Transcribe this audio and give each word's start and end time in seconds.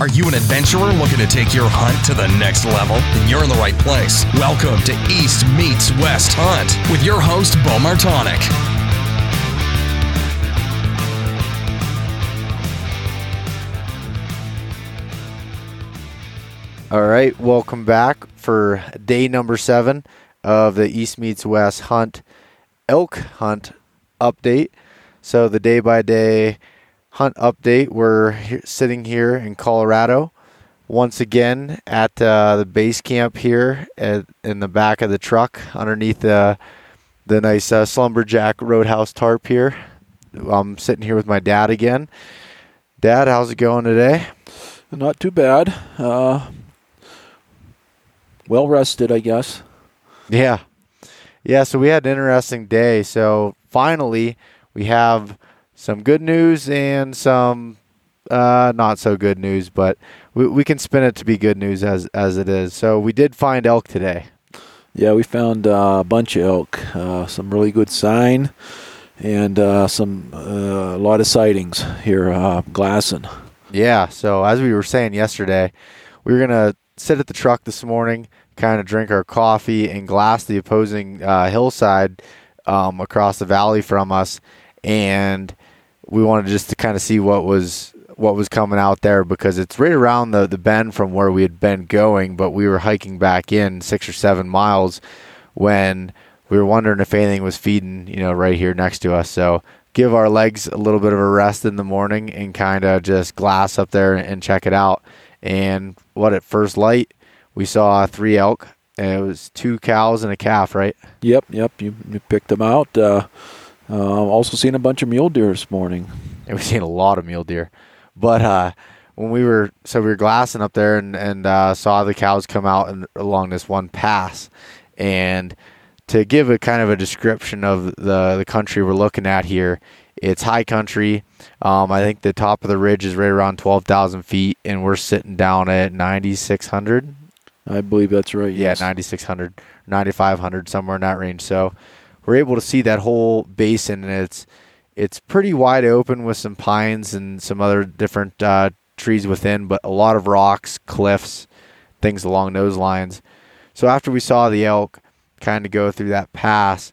Are 0.00 0.08
you 0.08 0.26
an 0.26 0.32
adventurer 0.32 0.94
looking 0.94 1.18
to 1.18 1.26
take 1.26 1.52
your 1.52 1.68
hunt 1.68 2.02
to 2.06 2.14
the 2.14 2.26
next 2.38 2.64
level? 2.64 2.96
Then 2.96 3.28
you're 3.28 3.44
in 3.44 3.50
the 3.50 3.56
right 3.56 3.78
place. 3.80 4.24
Welcome 4.32 4.80
to 4.84 4.92
East 5.12 5.46
Meets 5.48 5.90
West 6.00 6.32
Hunt 6.32 6.90
with 6.90 7.04
your 7.04 7.20
host, 7.20 7.52
Beau 7.56 7.76
Martonik. 7.76 8.40
All 16.90 17.06
right, 17.06 17.38
welcome 17.38 17.84
back 17.84 18.26
for 18.36 18.82
day 19.04 19.28
number 19.28 19.58
seven 19.58 20.06
of 20.42 20.76
the 20.76 20.88
East 20.88 21.18
Meets 21.18 21.44
West 21.44 21.82
Hunt 21.82 22.22
elk 22.88 23.16
hunt 23.16 23.72
update. 24.18 24.70
So, 25.20 25.46
the 25.46 25.60
day 25.60 25.80
by 25.80 26.00
day 26.00 26.56
hunt 27.10 27.34
update, 27.36 27.88
we're 27.88 28.32
here, 28.32 28.60
sitting 28.64 29.04
here 29.04 29.36
in 29.36 29.54
Colorado 29.54 30.32
once 30.88 31.20
again 31.20 31.80
at 31.86 32.20
uh, 32.20 32.56
the 32.56 32.66
base 32.66 33.00
camp 33.00 33.36
here 33.36 33.86
at, 33.96 34.26
in 34.42 34.60
the 34.60 34.68
back 34.68 35.02
of 35.02 35.10
the 35.10 35.18
truck 35.18 35.60
underneath 35.74 36.20
the, 36.20 36.58
the 37.26 37.40
nice 37.40 37.70
uh, 37.72 37.84
Slumberjack 37.84 38.60
Roadhouse 38.60 39.12
tarp 39.12 39.46
here. 39.46 39.76
I'm 40.34 40.78
sitting 40.78 41.04
here 41.04 41.16
with 41.16 41.26
my 41.26 41.40
dad 41.40 41.70
again. 41.70 42.08
Dad, 43.00 43.28
how's 43.28 43.50
it 43.50 43.56
going 43.56 43.84
today? 43.84 44.26
Not 44.92 45.18
too 45.18 45.30
bad. 45.30 45.72
Uh, 45.98 46.50
well 48.48 48.68
rested, 48.68 49.10
I 49.12 49.20
guess. 49.20 49.62
Yeah. 50.28 50.60
Yeah, 51.42 51.62
so 51.62 51.78
we 51.78 51.88
had 51.88 52.04
an 52.04 52.12
interesting 52.12 52.66
day. 52.66 53.02
So 53.02 53.56
finally, 53.68 54.36
we 54.74 54.84
have 54.84 55.38
some 55.80 56.02
good 56.02 56.20
news 56.20 56.68
and 56.68 57.16
some 57.16 57.78
uh, 58.30 58.70
not 58.76 58.98
so 58.98 59.16
good 59.16 59.38
news, 59.38 59.70
but 59.70 59.96
we, 60.34 60.46
we 60.46 60.62
can 60.62 60.78
spin 60.78 61.02
it 61.02 61.14
to 61.16 61.24
be 61.24 61.38
good 61.38 61.56
news 61.56 61.82
as 61.82 62.06
as 62.12 62.36
it 62.36 62.50
is. 62.50 62.74
So 62.74 63.00
we 63.00 63.14
did 63.14 63.34
find 63.34 63.66
elk 63.66 63.88
today. 63.88 64.26
Yeah, 64.94 65.14
we 65.14 65.22
found 65.22 65.66
uh, 65.66 65.98
a 66.00 66.04
bunch 66.04 66.36
of 66.36 66.42
elk, 66.42 66.94
uh, 66.94 67.26
some 67.26 67.50
really 67.50 67.72
good 67.72 67.88
sign, 67.88 68.50
and 69.18 69.58
uh, 69.58 69.88
some 69.88 70.34
uh, 70.34 70.96
a 70.96 70.98
lot 70.98 71.20
of 71.20 71.26
sightings 71.26 71.82
here, 72.02 72.30
uh, 72.30 72.60
glassing. 72.72 73.24
Yeah. 73.72 74.08
So 74.08 74.44
as 74.44 74.60
we 74.60 74.74
were 74.74 74.82
saying 74.82 75.14
yesterday, 75.14 75.72
we 76.24 76.34
were 76.34 76.40
gonna 76.40 76.76
sit 76.98 77.18
at 77.18 77.26
the 77.26 77.32
truck 77.32 77.64
this 77.64 77.82
morning, 77.82 78.28
kind 78.56 78.80
of 78.80 78.86
drink 78.86 79.10
our 79.10 79.24
coffee 79.24 79.88
and 79.88 80.06
glass 80.06 80.44
the 80.44 80.58
opposing 80.58 81.22
uh, 81.22 81.48
hillside 81.48 82.20
um, 82.66 83.00
across 83.00 83.38
the 83.38 83.46
valley 83.46 83.80
from 83.80 84.12
us, 84.12 84.42
and 84.84 85.54
we 86.10 86.22
wanted 86.22 86.48
just 86.48 86.68
to 86.70 86.76
kind 86.76 86.96
of 86.96 87.02
see 87.02 87.20
what 87.20 87.44
was 87.44 87.94
what 88.16 88.34
was 88.34 88.50
coming 88.50 88.78
out 88.78 89.00
there 89.00 89.24
because 89.24 89.56
it's 89.56 89.78
right 89.78 89.92
around 89.92 90.32
the 90.32 90.46
the 90.46 90.58
bend 90.58 90.94
from 90.94 91.12
where 91.14 91.32
we 91.32 91.42
had 91.42 91.58
been 91.58 91.86
going, 91.86 92.36
but 92.36 92.50
we 92.50 92.68
were 92.68 92.80
hiking 92.80 93.18
back 93.18 93.50
in 93.52 93.80
six 93.80 94.08
or 94.08 94.12
seven 94.12 94.48
miles 94.48 95.00
when 95.54 96.12
we 96.50 96.58
were 96.58 96.66
wondering 96.66 97.00
if 97.00 97.14
anything 97.14 97.42
was 97.42 97.56
feeding, 97.56 98.08
you 98.08 98.16
know, 98.16 98.32
right 98.32 98.58
here 98.58 98.74
next 98.74 98.98
to 98.98 99.14
us. 99.14 99.30
So 99.30 99.62
give 99.92 100.14
our 100.14 100.28
legs 100.28 100.66
a 100.66 100.76
little 100.76 101.00
bit 101.00 101.12
of 101.12 101.18
a 101.18 101.28
rest 101.28 101.64
in 101.64 101.76
the 101.76 101.84
morning 101.84 102.30
and 102.30 102.52
kind 102.52 102.84
of 102.84 103.02
just 103.02 103.36
glass 103.36 103.78
up 103.78 103.90
there 103.90 104.14
and 104.14 104.42
check 104.42 104.66
it 104.66 104.72
out. 104.72 105.02
And 105.42 105.96
what 106.14 106.34
at 106.34 106.42
first 106.42 106.76
light, 106.76 107.14
we 107.54 107.64
saw 107.64 108.06
three 108.06 108.36
elk, 108.36 108.68
and 108.98 109.18
it 109.18 109.22
was 109.22 109.50
two 109.50 109.78
cows 109.78 110.22
and 110.22 110.32
a 110.32 110.36
calf, 110.36 110.74
right? 110.74 110.96
Yep, 111.22 111.46
yep. 111.50 111.72
You, 111.80 111.94
you 112.10 112.20
picked 112.20 112.48
them 112.48 112.62
out. 112.62 112.96
Uh, 112.96 113.28
uh, 113.90 113.96
also 113.96 114.56
seen 114.56 114.74
a 114.74 114.78
bunch 114.78 115.02
of 115.02 115.08
mule 115.08 115.28
deer 115.28 115.48
this 115.48 115.70
morning. 115.70 116.06
And 116.46 116.56
we've 116.56 116.64
seen 116.64 116.82
a 116.82 116.88
lot 116.88 117.18
of 117.18 117.26
mule 117.26 117.44
deer. 117.44 117.70
But 118.16 118.42
uh, 118.42 118.72
when 119.14 119.30
we 119.30 119.44
were 119.44 119.70
so 119.84 120.00
we 120.00 120.06
were 120.06 120.16
glassing 120.16 120.62
up 120.62 120.72
there 120.72 120.96
and 120.96 121.14
and 121.16 121.46
uh, 121.46 121.74
saw 121.74 122.04
the 122.04 122.14
cows 122.14 122.46
come 122.46 122.66
out 122.66 122.88
and 122.88 123.06
along 123.16 123.50
this 123.50 123.68
one 123.68 123.88
pass, 123.88 124.50
and 124.96 125.54
to 126.08 126.24
give 126.24 126.50
a 126.50 126.58
kind 126.58 126.82
of 126.82 126.90
a 126.90 126.96
description 126.96 127.64
of 127.64 127.94
the 127.96 128.36
the 128.36 128.44
country 128.46 128.82
we're 128.82 128.94
looking 128.94 129.26
at 129.26 129.44
here, 129.44 129.80
it's 130.16 130.42
high 130.42 130.64
country. 130.64 131.22
Um, 131.62 131.92
I 131.92 132.02
think 132.02 132.22
the 132.22 132.32
top 132.32 132.64
of 132.64 132.68
the 132.68 132.78
ridge 132.78 133.04
is 133.04 133.14
right 133.14 133.28
around 133.28 133.58
twelve 133.58 133.84
thousand 133.84 134.22
feet, 134.22 134.58
and 134.64 134.84
we're 134.84 134.96
sitting 134.96 135.36
down 135.36 135.68
at 135.68 135.92
ninety 135.92 136.34
six 136.34 136.68
hundred. 136.68 137.14
I 137.66 137.82
believe 137.82 138.10
that's 138.10 138.34
right. 138.34 138.52
Yeah, 138.52 138.70
yes. 138.70 138.80
9600, 138.80 139.60
9500, 139.86 140.68
somewhere 140.68 140.96
in 140.96 141.02
that 141.02 141.18
range. 141.18 141.42
So 141.42 141.72
we're 142.26 142.36
able 142.36 142.54
to 142.54 142.60
see 142.60 142.82
that 142.82 143.00
whole 143.00 143.44
basin, 143.44 144.04
and 144.04 144.12
it's 144.12 144.46
it's 144.96 145.20
pretty 145.20 145.54
wide 145.54 145.84
open 145.84 146.24
with 146.24 146.36
some 146.36 146.56
pines 146.56 147.14
and 147.14 147.42
some 147.42 147.60
other 147.60 147.84
different 147.84 148.42
uh, 148.42 148.70
trees 148.96 149.26
within, 149.26 149.66
but 149.66 149.80
a 149.82 149.90
lot 149.90 150.16
of 150.16 150.26
rocks, 150.26 150.78
cliffs, 150.78 151.46
things 152.02 152.24
along 152.24 152.52
those 152.52 152.76
lines. 152.76 153.22
So 153.72 153.88
after 153.88 154.10
we 154.10 154.20
saw 154.20 154.48
the 154.50 154.66
elk 154.66 155.00
kind 155.40 155.64
of 155.64 155.72
go 155.72 155.90
through 155.90 156.10
that 156.10 156.32
pass, 156.32 156.92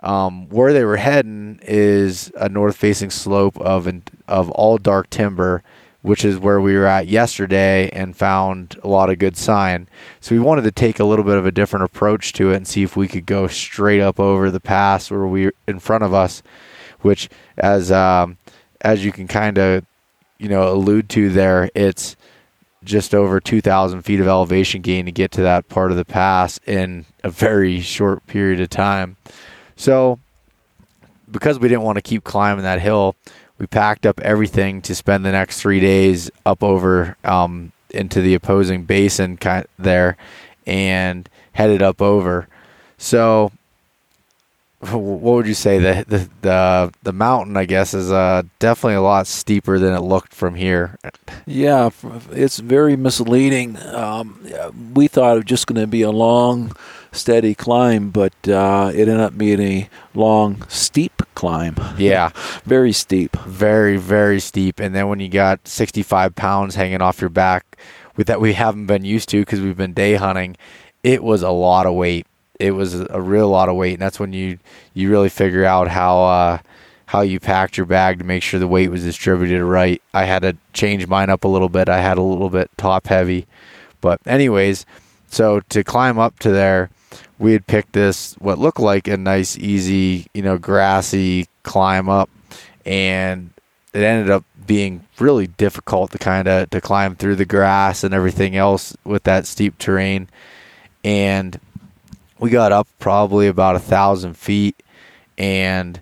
um, 0.00 0.48
where 0.50 0.72
they 0.72 0.84
were 0.84 0.98
heading 0.98 1.58
is 1.62 2.30
a 2.36 2.48
north-facing 2.48 3.10
slope 3.10 3.56
of 3.58 3.88
of 4.26 4.50
all 4.50 4.78
dark 4.78 5.08
timber, 5.10 5.62
which 6.08 6.24
is 6.24 6.38
where 6.38 6.58
we 6.58 6.74
were 6.74 6.86
at 6.86 7.06
yesterday 7.06 7.90
and 7.90 8.16
found 8.16 8.80
a 8.82 8.88
lot 8.88 9.10
of 9.10 9.18
good 9.18 9.36
sign. 9.36 9.86
So 10.22 10.34
we 10.34 10.38
wanted 10.38 10.62
to 10.62 10.72
take 10.72 10.98
a 10.98 11.04
little 11.04 11.22
bit 11.22 11.36
of 11.36 11.44
a 11.44 11.50
different 11.50 11.84
approach 11.84 12.32
to 12.32 12.50
it 12.50 12.56
and 12.56 12.66
see 12.66 12.82
if 12.82 12.96
we 12.96 13.06
could 13.06 13.26
go 13.26 13.46
straight 13.46 14.00
up 14.00 14.18
over 14.18 14.50
the 14.50 14.58
pass 14.58 15.10
where 15.10 15.26
we 15.26 15.50
in 15.66 15.78
front 15.78 16.04
of 16.04 16.14
us, 16.14 16.42
which 17.02 17.28
as 17.58 17.92
um, 17.92 18.38
as 18.80 19.04
you 19.04 19.12
can 19.12 19.28
kind 19.28 19.58
of 19.58 19.84
you 20.38 20.48
know 20.48 20.72
allude 20.72 21.10
to 21.10 21.28
there, 21.28 21.68
it's 21.74 22.16
just 22.82 23.14
over 23.14 23.38
2,000 23.38 24.00
feet 24.00 24.18
of 24.18 24.26
elevation 24.26 24.80
gain 24.80 25.04
to 25.04 25.12
get 25.12 25.30
to 25.32 25.42
that 25.42 25.68
part 25.68 25.90
of 25.90 25.98
the 25.98 26.06
pass 26.06 26.58
in 26.64 27.04
a 27.22 27.28
very 27.28 27.80
short 27.80 28.26
period 28.26 28.62
of 28.62 28.70
time. 28.70 29.18
So 29.76 30.18
because 31.30 31.58
we 31.58 31.68
didn't 31.68 31.82
want 31.82 31.96
to 31.96 32.02
keep 32.02 32.24
climbing 32.24 32.62
that 32.62 32.80
hill, 32.80 33.14
we 33.58 33.66
packed 33.66 34.06
up 34.06 34.20
everything 34.20 34.80
to 34.82 34.94
spend 34.94 35.24
the 35.24 35.32
next 35.32 35.60
three 35.60 35.80
days 35.80 36.30
up 36.46 36.62
over 36.62 37.16
um, 37.24 37.72
into 37.90 38.20
the 38.20 38.34
opposing 38.34 38.84
basin 38.84 39.38
there 39.78 40.16
and 40.66 41.28
headed 41.52 41.82
up 41.82 42.00
over. 42.00 42.48
So, 42.98 43.52
what 44.80 45.20
would 45.34 45.46
you 45.46 45.54
say 45.54 45.78
the 45.78 46.04
the 46.06 46.30
the, 46.42 46.92
the 47.02 47.12
mountain? 47.12 47.56
I 47.56 47.64
guess 47.64 47.94
is 47.94 48.12
uh, 48.12 48.42
definitely 48.60 48.94
a 48.94 49.02
lot 49.02 49.26
steeper 49.26 49.78
than 49.78 49.92
it 49.92 50.00
looked 50.00 50.32
from 50.32 50.54
here. 50.54 50.98
Yeah, 51.46 51.90
it's 52.30 52.58
very 52.58 52.96
misleading. 52.96 53.76
Um, 53.82 54.46
we 54.94 55.08
thought 55.08 55.32
it 55.32 55.36
was 55.36 55.44
just 55.46 55.66
going 55.66 55.80
to 55.80 55.86
be 55.88 56.02
a 56.02 56.12
long, 56.12 56.76
steady 57.12 57.54
climb, 57.54 58.10
but 58.10 58.32
uh, 58.48 58.90
it 58.94 59.08
ended 59.08 59.20
up 59.20 59.36
being 59.36 59.60
a 59.60 59.88
long, 60.14 60.64
steep 60.68 61.22
climb. 61.34 61.76
Yeah, 61.98 62.30
very 62.64 62.92
steep. 62.92 63.36
Very 63.38 63.96
very 63.96 64.40
steep. 64.40 64.80
And 64.80 64.94
then 64.94 65.08
when 65.08 65.20
you 65.20 65.28
got 65.28 65.66
65 65.66 66.34
pounds 66.34 66.74
hanging 66.74 67.02
off 67.02 67.20
your 67.20 67.30
back, 67.30 67.78
with 68.16 68.26
that 68.26 68.40
we 68.40 68.52
haven't 68.52 68.86
been 68.86 69.04
used 69.04 69.28
to 69.30 69.40
because 69.40 69.60
we've 69.60 69.76
been 69.76 69.94
day 69.94 70.14
hunting, 70.14 70.56
it 71.02 71.22
was 71.22 71.42
a 71.42 71.50
lot 71.50 71.86
of 71.86 71.94
weight 71.94 72.26
it 72.58 72.72
was 72.72 72.94
a 72.94 73.20
real 73.20 73.48
lot 73.48 73.68
of 73.68 73.76
weight, 73.76 73.94
and 73.94 74.02
that's 74.02 74.18
when 74.18 74.32
you 74.32 74.58
you 74.94 75.10
really 75.10 75.28
figure 75.28 75.64
out 75.64 75.88
how 75.88 76.22
uh, 76.24 76.58
how 77.06 77.20
you 77.20 77.38
packed 77.38 77.76
your 77.76 77.86
bag 77.86 78.18
to 78.18 78.24
make 78.24 78.42
sure 78.42 78.58
the 78.58 78.68
weight 78.68 78.90
was 78.90 79.04
distributed 79.04 79.64
right. 79.64 80.02
I 80.12 80.24
had 80.24 80.42
to 80.42 80.56
change 80.72 81.06
mine 81.06 81.30
up 81.30 81.44
a 81.44 81.48
little 81.48 81.68
bit. 81.68 81.88
I 81.88 82.00
had 82.00 82.18
a 82.18 82.22
little 82.22 82.50
bit 82.50 82.70
top 82.76 83.06
heavy, 83.06 83.46
but 84.00 84.20
anyways, 84.26 84.84
so 85.28 85.60
to 85.68 85.84
climb 85.84 86.18
up 86.18 86.38
to 86.40 86.50
there, 86.50 86.90
we 87.38 87.52
had 87.52 87.66
picked 87.66 87.92
this 87.92 88.34
what 88.34 88.58
looked 88.58 88.80
like 88.80 89.08
a 89.08 89.16
nice, 89.16 89.56
easy, 89.56 90.26
you 90.34 90.42
know, 90.42 90.58
grassy 90.58 91.48
climb 91.62 92.08
up, 92.08 92.28
and 92.84 93.50
it 93.92 94.02
ended 94.02 94.30
up 94.30 94.44
being 94.66 95.04
really 95.18 95.46
difficult 95.46 96.10
to 96.12 96.18
kind 96.18 96.48
of 96.48 96.68
to 96.70 96.80
climb 96.80 97.14
through 97.14 97.36
the 97.36 97.44
grass 97.44 98.04
and 98.04 98.12
everything 98.12 98.56
else 98.56 98.96
with 99.04 99.22
that 99.24 99.46
steep 99.46 99.78
terrain, 99.78 100.28
and 101.04 101.60
we 102.38 102.50
got 102.50 102.72
up 102.72 102.88
probably 102.98 103.46
about 103.46 103.76
a 103.76 103.80
thousand 103.80 104.34
feet, 104.36 104.82
and 105.36 106.00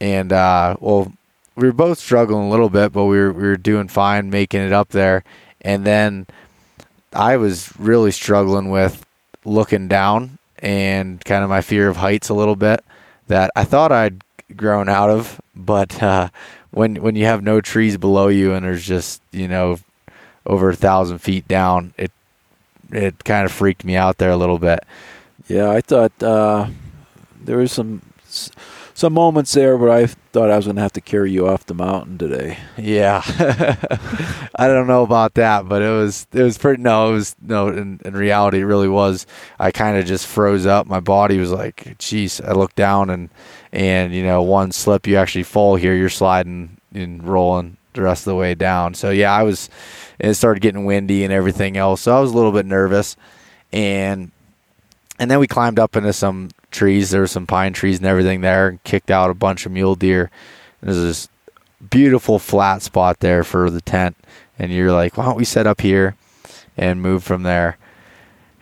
and 0.00 0.32
uh, 0.32 0.76
well, 0.80 1.12
we 1.56 1.66
were 1.66 1.72
both 1.72 1.98
struggling 1.98 2.46
a 2.46 2.50
little 2.50 2.70
bit, 2.70 2.92
but 2.92 3.06
we 3.06 3.18
were 3.18 3.32
we 3.32 3.42
were 3.42 3.56
doing 3.56 3.88
fine 3.88 4.28
making 4.28 4.60
it 4.60 4.72
up 4.72 4.90
there, 4.90 5.24
and 5.62 5.86
then 5.86 6.26
I 7.14 7.38
was 7.38 7.72
really 7.78 8.12
struggling 8.12 8.68
with 8.70 9.06
looking 9.44 9.88
down 9.88 10.38
and 10.60 11.24
kind 11.24 11.42
of 11.42 11.50
my 11.50 11.60
fear 11.60 11.88
of 11.88 11.96
heights 11.96 12.28
a 12.28 12.34
little 12.34 12.56
bit 12.56 12.84
that 13.26 13.50
I 13.56 13.64
thought 13.64 13.92
I'd 13.92 14.22
grown 14.56 14.88
out 14.88 15.10
of, 15.10 15.40
but 15.54 16.02
uh, 16.02 16.28
when 16.70 16.96
when 16.96 17.16
you 17.16 17.24
have 17.26 17.42
no 17.42 17.60
trees 17.60 17.96
below 17.96 18.28
you 18.28 18.52
and 18.52 18.64
there's 18.64 18.86
just 18.86 19.22
you 19.32 19.48
know 19.48 19.78
over 20.46 20.70
a 20.70 20.76
thousand 20.76 21.18
feet 21.18 21.46
down, 21.48 21.94
it 21.96 22.12
it 22.92 23.24
kind 23.24 23.44
of 23.44 23.52
freaked 23.52 23.84
me 23.84 23.96
out 23.96 24.18
there 24.18 24.30
a 24.30 24.36
little 24.36 24.58
bit. 24.58 24.80
Yeah, 25.48 25.70
I 25.70 25.80
thought 25.80 26.22
uh, 26.22 26.68
there 27.40 27.58
was 27.58 27.72
some 27.72 28.02
some 29.00 29.14
moments 29.14 29.54
there 29.54 29.78
where 29.78 29.90
I 29.90 30.04
thought 30.04 30.50
I 30.50 30.56
was 30.56 30.66
going 30.66 30.76
to 30.76 30.82
have 30.82 30.92
to 30.92 31.00
carry 31.00 31.32
you 31.32 31.48
off 31.48 31.64
the 31.64 31.72
mountain 31.72 32.18
today. 32.18 32.58
Yeah, 32.76 33.22
I 34.54 34.68
don't 34.68 34.86
know 34.86 35.02
about 35.02 35.32
that, 35.34 35.66
but 35.66 35.80
it 35.80 35.88
was 35.88 36.26
it 36.34 36.42
was 36.42 36.58
pretty. 36.58 36.82
No, 36.82 37.08
it 37.08 37.12
was 37.14 37.34
no. 37.40 37.68
In, 37.68 37.98
in 38.04 38.14
reality, 38.14 38.60
it 38.60 38.64
really 38.64 38.88
was. 38.88 39.26
I 39.58 39.70
kind 39.70 39.96
of 39.96 40.04
just 40.04 40.26
froze 40.26 40.66
up. 40.66 40.86
My 40.86 41.00
body 41.00 41.38
was 41.38 41.50
like, 41.50 41.96
"Geez." 41.96 42.42
I 42.42 42.52
looked 42.52 42.76
down 42.76 43.08
and 43.08 43.30
and 43.72 44.12
you 44.12 44.22
know, 44.22 44.42
one 44.42 44.70
slip, 44.70 45.06
you 45.06 45.16
actually 45.16 45.44
fall 45.44 45.76
here. 45.76 45.94
You're 45.94 46.10
sliding 46.10 46.76
and 46.92 47.26
rolling 47.26 47.78
the 47.94 48.02
rest 48.02 48.26
of 48.26 48.32
the 48.32 48.36
way 48.36 48.54
down. 48.54 48.92
So 48.92 49.08
yeah, 49.08 49.32
I 49.32 49.44
was. 49.44 49.70
It 50.18 50.34
started 50.34 50.60
getting 50.60 50.84
windy 50.84 51.24
and 51.24 51.32
everything 51.32 51.78
else, 51.78 52.02
so 52.02 52.14
I 52.14 52.20
was 52.20 52.32
a 52.32 52.36
little 52.36 52.52
bit 52.52 52.66
nervous, 52.66 53.16
and 53.72 54.30
and 55.18 55.30
then 55.30 55.38
we 55.38 55.46
climbed 55.46 55.78
up 55.78 55.96
into 55.96 56.12
some 56.12 56.50
trees. 56.70 57.10
There 57.10 57.20
were 57.20 57.26
some 57.26 57.46
pine 57.46 57.72
trees 57.72 57.98
and 57.98 58.06
everything 58.06 58.40
there, 58.40 58.68
and 58.68 58.84
kicked 58.84 59.10
out 59.10 59.30
a 59.30 59.34
bunch 59.34 59.66
of 59.66 59.72
mule 59.72 59.94
deer. 59.94 60.30
There's 60.80 60.96
this 60.96 61.28
beautiful 61.90 62.38
flat 62.38 62.82
spot 62.82 63.20
there 63.20 63.44
for 63.44 63.70
the 63.70 63.80
tent, 63.80 64.16
and 64.58 64.72
you're 64.72 64.92
like, 64.92 65.16
why 65.16 65.24
don't 65.24 65.36
we 65.36 65.44
set 65.44 65.66
up 65.66 65.80
here 65.80 66.16
and 66.76 67.02
move 67.02 67.22
from 67.22 67.42
there? 67.42 67.78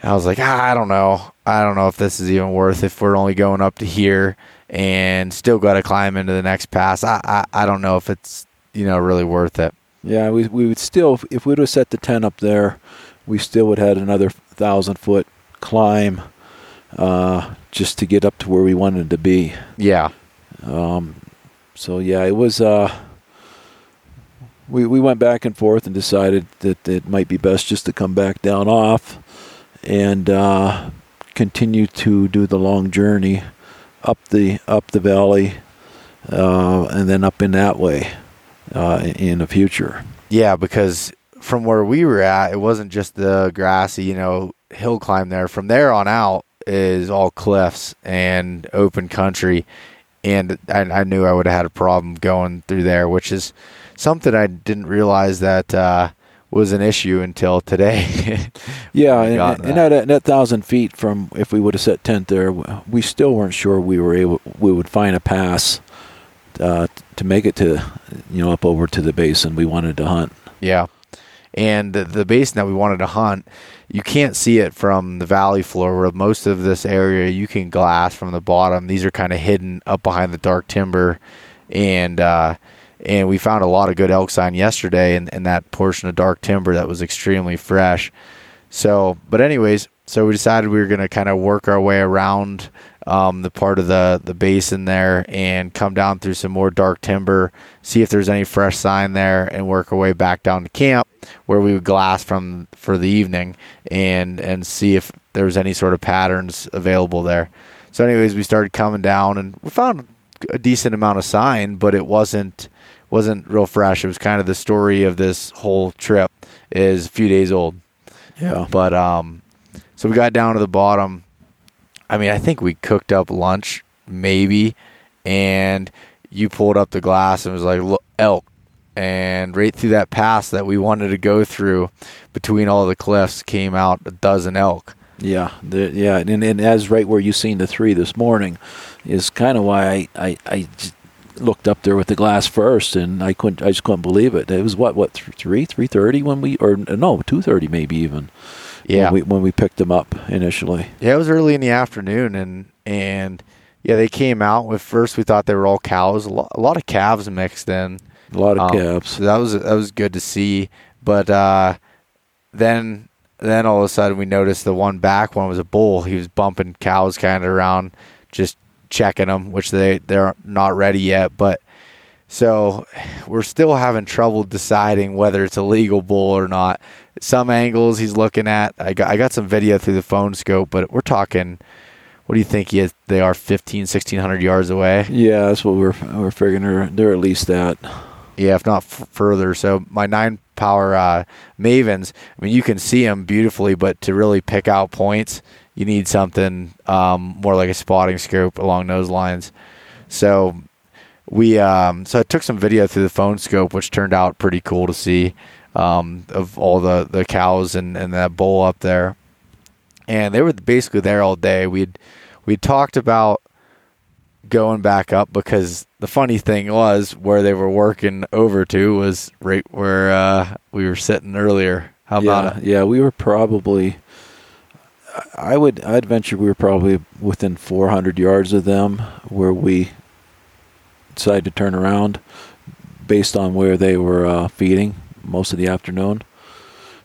And 0.00 0.10
I 0.10 0.14
was 0.14 0.26
like, 0.26 0.38
ah, 0.38 0.70
I 0.70 0.74
don't 0.74 0.88
know. 0.88 1.32
I 1.44 1.62
don't 1.62 1.76
know 1.76 1.88
if 1.88 1.96
this 1.96 2.20
is 2.20 2.30
even 2.30 2.52
worth 2.52 2.84
if 2.84 3.00
we're 3.00 3.16
only 3.16 3.34
going 3.34 3.60
up 3.60 3.76
to 3.76 3.86
here 3.86 4.36
and 4.68 5.32
still 5.32 5.58
got 5.58 5.74
to 5.74 5.82
climb 5.82 6.16
into 6.16 6.32
the 6.32 6.42
next 6.42 6.66
pass. 6.66 7.02
I, 7.02 7.20
I 7.24 7.44
I 7.52 7.66
don't 7.66 7.80
know 7.80 7.96
if 7.96 8.10
it's 8.10 8.46
you 8.74 8.86
know 8.86 8.98
really 8.98 9.24
worth 9.24 9.58
it. 9.58 9.74
Yeah, 10.04 10.30
we 10.30 10.46
we 10.48 10.66
would 10.66 10.78
still 10.78 11.18
if 11.30 11.46
we 11.46 11.50
would 11.50 11.58
have 11.58 11.68
set 11.68 11.90
the 11.90 11.96
tent 11.96 12.24
up 12.24 12.38
there, 12.38 12.78
we 13.26 13.38
still 13.38 13.66
would 13.68 13.78
have 13.78 13.88
had 13.88 13.98
another 13.98 14.30
thousand 14.30 14.98
foot 14.98 15.26
climb 15.60 16.22
uh, 16.96 17.54
just 17.70 17.98
to 17.98 18.06
get 18.06 18.24
up 18.24 18.38
to 18.38 18.48
where 18.48 18.62
we 18.62 18.74
wanted 18.74 19.10
to 19.10 19.18
be. 19.18 19.52
Yeah. 19.76 20.10
Um, 20.62 21.16
so 21.74 21.98
yeah, 21.98 22.24
it 22.24 22.36
was. 22.36 22.60
Uh, 22.60 22.94
we 24.68 24.86
we 24.86 25.00
went 25.00 25.18
back 25.18 25.44
and 25.44 25.56
forth 25.56 25.86
and 25.86 25.94
decided 25.94 26.46
that 26.60 26.88
it 26.88 27.08
might 27.08 27.28
be 27.28 27.36
best 27.36 27.66
just 27.66 27.86
to 27.86 27.92
come 27.92 28.14
back 28.14 28.42
down 28.42 28.68
off 28.68 29.18
and 29.82 30.28
uh, 30.28 30.90
continue 31.34 31.86
to 31.86 32.28
do 32.28 32.46
the 32.46 32.58
long 32.58 32.90
journey 32.90 33.42
up 34.02 34.18
the 34.28 34.58
up 34.66 34.90
the 34.90 35.00
valley 35.00 35.54
uh, 36.30 36.84
and 36.90 37.08
then 37.08 37.24
up 37.24 37.40
in 37.40 37.52
that 37.52 37.78
way 37.78 38.10
uh, 38.74 39.02
in 39.16 39.38
the 39.38 39.46
future. 39.46 40.04
Yeah, 40.28 40.56
because 40.56 41.12
from 41.40 41.64
where 41.64 41.84
we 41.84 42.04
were 42.04 42.20
at, 42.20 42.52
it 42.52 42.58
wasn't 42.60 42.92
just 42.92 43.14
the 43.14 43.50
grassy, 43.54 44.04
you 44.04 44.14
know, 44.14 44.52
hill 44.70 44.98
climb 44.98 45.30
there. 45.30 45.48
From 45.48 45.68
there 45.68 45.92
on 45.92 46.06
out 46.06 46.44
is 46.68 47.10
all 47.10 47.30
cliffs 47.30 47.94
and 48.04 48.66
open 48.72 49.08
country, 49.08 49.66
and 50.22 50.58
I, 50.68 50.80
I 50.80 51.04
knew 51.04 51.24
I 51.24 51.32
would 51.32 51.46
have 51.46 51.56
had 51.56 51.66
a 51.66 51.70
problem 51.70 52.14
going 52.14 52.62
through 52.68 52.82
there, 52.82 53.08
which 53.08 53.32
is 53.32 53.52
something 53.96 54.34
I 54.34 54.46
didn't 54.46 54.86
realize 54.86 55.40
that 55.40 55.74
uh, 55.74 56.10
was 56.50 56.72
an 56.72 56.80
issue 56.80 57.20
until 57.20 57.60
today. 57.60 58.50
yeah, 58.92 59.22
and, 59.22 59.64
and 59.64 59.76
that. 59.76 59.92
at 59.92 60.08
that 60.08 60.22
thousand 60.22 60.64
feet 60.64 60.96
from 60.96 61.30
if 61.34 61.52
we 61.52 61.60
would 61.60 61.74
have 61.74 61.80
set 61.80 62.04
tent 62.04 62.28
there, 62.28 62.52
we 62.52 63.02
still 63.02 63.34
weren't 63.34 63.54
sure 63.54 63.80
we 63.80 63.98
were 63.98 64.14
able 64.14 64.40
we 64.58 64.72
would 64.72 64.88
find 64.88 65.14
a 65.14 65.20
pass 65.20 65.80
uh, 66.60 66.86
to 67.16 67.24
make 67.24 67.44
it 67.44 67.56
to 67.56 67.82
you 68.30 68.44
know 68.44 68.52
up 68.52 68.64
over 68.64 68.86
to 68.86 69.00
the 69.00 69.12
basin 69.12 69.54
we 69.54 69.64
wanted 69.64 69.96
to 69.98 70.06
hunt. 70.06 70.32
Yeah, 70.60 70.86
and 71.58 71.92
the, 71.92 72.24
basin 72.24 72.54
that 72.54 72.66
we 72.66 72.72
wanted 72.72 72.98
to 72.98 73.06
hunt, 73.06 73.48
you 73.88 74.00
can't 74.00 74.36
see 74.36 74.58
it 74.58 74.72
from 74.72 75.18
the 75.18 75.26
valley 75.26 75.62
floor. 75.62 75.98
Where 75.98 76.12
most 76.12 76.46
of 76.46 76.62
this 76.62 76.86
area 76.86 77.28
you 77.30 77.48
can 77.48 77.68
glass 77.68 78.14
from 78.14 78.30
the 78.30 78.40
bottom. 78.40 78.86
These 78.86 79.04
are 79.04 79.10
kind 79.10 79.32
of 79.32 79.40
hidden 79.40 79.82
up 79.84 80.04
behind 80.04 80.32
the 80.32 80.38
dark 80.38 80.68
timber, 80.68 81.18
and 81.68 82.20
uh, 82.20 82.54
and 83.04 83.28
we 83.28 83.38
found 83.38 83.64
a 83.64 83.66
lot 83.66 83.88
of 83.88 83.96
good 83.96 84.10
elk 84.10 84.30
sign 84.30 84.54
yesterday 84.54 85.16
in, 85.16 85.28
in 85.32 85.42
that 85.42 85.68
portion 85.72 86.08
of 86.08 86.14
dark 86.14 86.40
timber 86.42 86.74
that 86.74 86.86
was 86.86 87.02
extremely 87.02 87.56
fresh. 87.56 88.12
So, 88.70 89.18
but 89.28 89.40
anyways, 89.40 89.88
so 90.06 90.26
we 90.26 90.32
decided 90.32 90.70
we 90.70 90.78
were 90.78 90.86
going 90.86 91.00
to 91.00 91.08
kind 91.08 91.28
of 91.28 91.38
work 91.38 91.66
our 91.66 91.80
way 91.80 91.98
around 91.98 92.70
um, 93.08 93.42
the 93.42 93.50
part 93.50 93.78
of 93.78 93.86
the 93.86 94.20
the 94.22 94.34
basin 94.34 94.84
there 94.84 95.24
and 95.28 95.72
come 95.72 95.94
down 95.94 96.18
through 96.18 96.34
some 96.34 96.52
more 96.52 96.70
dark 96.70 97.00
timber, 97.00 97.50
see 97.82 98.02
if 98.02 98.10
there's 98.10 98.28
any 98.28 98.44
fresh 98.44 98.76
sign 98.76 99.14
there, 99.14 99.46
and 99.46 99.66
work 99.66 99.92
our 99.92 99.98
way 99.98 100.12
back 100.12 100.42
down 100.42 100.64
to 100.64 100.70
camp 100.70 101.08
where 101.46 101.60
we 101.60 101.72
would 101.72 101.84
glass 101.84 102.22
from 102.22 102.68
for 102.72 102.98
the 102.98 103.08
evening 103.08 103.56
and 103.90 104.40
and 104.40 104.66
see 104.66 104.94
if 104.94 105.10
there 105.32 105.44
was 105.44 105.56
any 105.56 105.72
sort 105.72 105.94
of 105.94 106.00
patterns 106.00 106.68
available 106.72 107.22
there. 107.22 107.50
So, 107.92 108.04
anyways, 108.04 108.34
we 108.34 108.42
started 108.42 108.72
coming 108.72 109.02
down 109.02 109.38
and 109.38 109.58
we 109.62 109.70
found 109.70 110.06
a 110.50 110.58
decent 110.58 110.94
amount 110.94 111.18
of 111.18 111.24
sign, 111.24 111.76
but 111.76 111.94
it 111.94 112.06
wasn't 112.06 112.68
wasn't 113.10 113.48
real 113.48 113.66
fresh. 113.66 114.04
It 114.04 114.08
was 114.08 114.18
kind 114.18 114.40
of 114.40 114.46
the 114.46 114.54
story 114.54 115.02
of 115.04 115.16
this 115.16 115.50
whole 115.50 115.92
trip 115.92 116.30
is 116.70 117.06
a 117.06 117.10
few 117.10 117.28
days 117.28 117.50
old. 117.50 117.74
Yeah. 118.40 118.66
But 118.70 118.92
um, 118.92 119.42
so 119.96 120.08
we 120.08 120.14
got 120.14 120.32
down 120.32 120.54
to 120.54 120.60
the 120.60 120.68
bottom. 120.68 121.24
I 122.10 122.18
mean, 122.18 122.30
I 122.30 122.38
think 122.38 122.60
we 122.60 122.74
cooked 122.74 123.12
up 123.12 123.30
lunch 123.30 123.84
maybe, 124.06 124.74
and 125.24 125.90
you 126.30 126.48
pulled 126.48 126.76
up 126.76 126.90
the 126.90 127.00
glass 127.00 127.44
and 127.44 127.52
was 127.52 127.62
like, 127.62 127.80
"Look, 127.82 128.02
elk." 128.18 128.44
And 128.96 129.56
right 129.56 129.74
through 129.74 129.90
that 129.90 130.10
pass 130.10 130.50
that 130.50 130.66
we 130.66 130.76
wanted 130.76 131.08
to 131.08 131.18
go 131.18 131.44
through, 131.44 131.90
between 132.32 132.68
all 132.68 132.86
the 132.86 132.96
cliffs, 132.96 133.42
came 133.42 133.74
out 133.74 134.00
a 134.04 134.10
dozen 134.10 134.56
elk. 134.56 134.96
Yeah, 135.18 135.52
the, 135.62 135.90
yeah, 135.92 136.18
and, 136.18 136.42
and 136.42 136.60
as 136.60 136.90
right 136.90 137.06
where 137.06 137.20
you 137.20 137.32
seen 137.32 137.58
the 137.58 137.66
three 137.66 137.92
this 137.92 138.16
morning, 138.16 138.58
is 139.04 139.30
kind 139.30 139.58
of 139.58 139.64
why 139.64 139.86
I, 139.88 140.08
I, 140.16 140.36
I 140.46 140.68
looked 141.36 141.68
up 141.68 141.82
there 141.82 141.96
with 141.96 142.08
the 142.08 142.14
glass 142.14 142.46
first, 142.46 142.96
and 142.96 143.22
I 143.22 143.32
couldn't. 143.32 143.62
I 143.62 143.70
just 143.70 143.84
couldn't 143.84 144.02
believe 144.02 144.34
it. 144.34 144.50
It 144.50 144.62
was 144.62 144.76
what 144.76 144.94
what 144.94 145.12
three 145.12 145.64
three 145.64 145.86
thirty 145.86 146.22
when 146.22 146.40
we 146.40 146.56
or 146.58 146.76
no 146.76 147.22
two 147.26 147.42
thirty 147.42 147.68
maybe 147.68 147.96
even. 147.96 148.30
Yeah, 148.88 149.04
when 149.04 149.12
we, 149.12 149.22
when 149.22 149.42
we 149.42 149.52
picked 149.52 149.76
them 149.76 149.92
up 149.92 150.14
initially. 150.28 150.86
Yeah, 151.00 151.14
it 151.14 151.18
was 151.18 151.28
early 151.28 151.54
in 151.54 151.60
the 151.60 151.70
afternoon, 151.70 152.34
and 152.34 152.72
and 152.86 153.42
yeah, 153.82 153.96
they 153.96 154.08
came 154.08 154.40
out. 154.42 154.66
With 154.66 154.82
first, 154.82 155.16
we 155.16 155.22
thought 155.22 155.46
they 155.46 155.54
were 155.54 155.66
all 155.66 155.78
cows. 155.78 156.24
A 156.24 156.30
lot, 156.30 156.48
a 156.54 156.60
lot 156.60 156.76
of 156.76 156.86
calves 156.86 157.28
mixed 157.28 157.68
in. 157.68 157.98
A 158.32 158.38
lot 158.38 158.58
of 158.58 158.70
um, 158.70 158.78
calves. 158.78 159.10
So 159.10 159.24
that 159.24 159.36
was 159.36 159.52
that 159.52 159.74
was 159.74 159.90
good 159.90 160.14
to 160.14 160.20
see. 160.20 160.70
But 161.02 161.28
uh, 161.28 161.76
then 162.52 163.08
then 163.38 163.66
all 163.66 163.78
of 163.78 163.84
a 163.84 163.88
sudden 163.88 164.16
we 164.16 164.24
noticed 164.24 164.64
the 164.64 164.74
one 164.74 164.98
back 164.98 165.36
one 165.36 165.48
was 165.48 165.58
a 165.58 165.64
bull. 165.64 166.02
He 166.02 166.16
was 166.16 166.28
bumping 166.28 166.74
cows 166.80 167.18
kind 167.18 167.44
of 167.44 167.50
around, 167.50 167.92
just 168.32 168.56
checking 168.90 169.28
them, 169.28 169.52
which 169.52 169.70
they 169.70 169.98
they're 169.98 170.34
not 170.44 170.74
ready 170.74 171.00
yet. 171.00 171.36
But 171.36 171.60
so 172.28 172.86
we're 173.26 173.42
still 173.42 173.74
having 173.74 174.04
trouble 174.04 174.44
deciding 174.44 175.16
whether 175.16 175.44
it's 175.44 175.56
a 175.56 175.62
legal 175.62 176.02
bull 176.02 176.30
or 176.32 176.46
not. 176.46 176.80
Some 177.20 177.50
angles 177.50 177.98
he's 177.98 178.16
looking 178.16 178.46
at. 178.46 178.74
I 178.78 178.94
got 178.94 179.08
I 179.08 179.16
got 179.16 179.32
some 179.32 179.48
video 179.48 179.78
through 179.78 179.94
the 179.94 180.02
phone 180.02 180.34
scope, 180.34 180.70
but 180.70 180.92
we're 180.92 181.00
talking. 181.00 181.58
What 182.26 182.34
do 182.34 182.40
you 182.40 182.44
think 182.44 182.72
he 182.72 182.80
is, 182.80 182.92
they 183.06 183.22
are 183.22 183.32
15, 183.32 183.80
1600 183.80 184.42
yards 184.42 184.68
away? 184.68 185.06
Yeah, 185.08 185.46
that's 185.46 185.64
what 185.64 185.76
we're 185.76 185.94
we're 186.12 186.30
figuring. 186.30 186.62
They're, 186.62 186.86
they're 186.88 187.12
at 187.12 187.20
least 187.20 187.46
that. 187.46 187.78
Yeah, 188.36 188.54
if 188.54 188.66
not 188.66 188.82
f- 188.82 189.08
further. 189.10 189.54
So 189.54 189.86
my 189.88 190.04
nine 190.06 190.38
power 190.54 190.94
uh, 190.94 191.24
Mavens. 191.58 192.12
I 192.38 192.44
mean, 192.44 192.54
you 192.54 192.62
can 192.62 192.78
see 192.78 193.02
them 193.02 193.24
beautifully, 193.24 193.74
but 193.74 193.98
to 194.02 194.14
really 194.14 194.42
pick 194.42 194.68
out 194.68 194.90
points, 194.90 195.40
you 195.74 195.86
need 195.86 196.06
something 196.06 196.74
um, 196.86 197.36
more 197.42 197.56
like 197.56 197.70
a 197.70 197.74
spotting 197.74 198.18
scope 198.18 198.58
along 198.58 198.88
those 198.88 199.08
lines. 199.08 199.50
So 200.08 200.54
we 201.30 201.58
um, 201.58 202.06
so 202.06 202.20
I 202.20 202.22
took 202.22 202.42
some 202.42 202.58
video 202.58 202.86
through 202.86 203.04
the 203.04 203.08
phone 203.08 203.38
scope, 203.38 203.74
which 203.74 203.90
turned 203.90 204.12
out 204.12 204.38
pretty 204.38 204.60
cool 204.60 204.86
to 204.86 204.94
see 204.94 205.34
um, 205.74 206.24
of 206.30 206.58
all 206.58 206.80
the, 206.80 207.06
the 207.08 207.24
cows 207.24 207.74
and, 207.74 207.96
and 207.96 208.12
that 208.12 208.36
bull 208.36 208.62
up 208.62 208.80
there. 208.80 209.16
And 210.06 210.34
they 210.34 210.40
were 210.40 210.52
basically 210.52 211.00
there 211.00 211.22
all 211.22 211.36
day. 211.36 211.66
We'd 211.66 211.98
we 212.46 212.56
talked 212.56 212.96
about 212.96 213.42
going 214.48 214.80
back 214.80 215.12
up 215.12 215.30
because 215.32 215.86
the 216.00 216.06
funny 216.06 216.38
thing 216.38 216.72
was 216.72 217.14
where 217.14 217.42
they 217.42 217.52
were 217.52 217.68
working 217.68 218.24
over 218.32 218.64
to 218.64 218.96
was 218.96 219.30
right 219.40 219.64
where 219.70 220.10
uh, 220.10 220.56
we 220.72 220.86
were 220.86 220.96
sitting 220.96 221.36
earlier. 221.36 221.94
How 222.04 222.22
yeah, 222.22 222.40
about 222.40 222.56
it? 222.56 222.64
Yeah, 222.64 222.84
we 222.84 223.00
were 223.00 223.10
probably 223.10 223.98
I 225.34 225.58
would 225.58 225.84
I'd 225.84 226.06
venture 226.06 226.38
we 226.38 226.46
were 226.46 226.54
probably 226.54 227.00
within 227.20 227.56
400 227.56 228.18
yards 228.18 228.54
of 228.54 228.64
them 228.64 228.98
where 229.28 229.52
we 229.52 229.90
decided 231.18 231.44
to 231.44 231.50
turn 231.50 231.74
around 231.74 232.20
based 233.06 233.36
on 233.36 233.54
where 233.54 233.76
they 233.76 233.96
were 233.96 234.26
uh, 234.26 234.48
feeding 234.48 234.94
most 235.22 235.52
of 235.52 235.58
the 235.58 235.66
afternoon. 235.66 236.22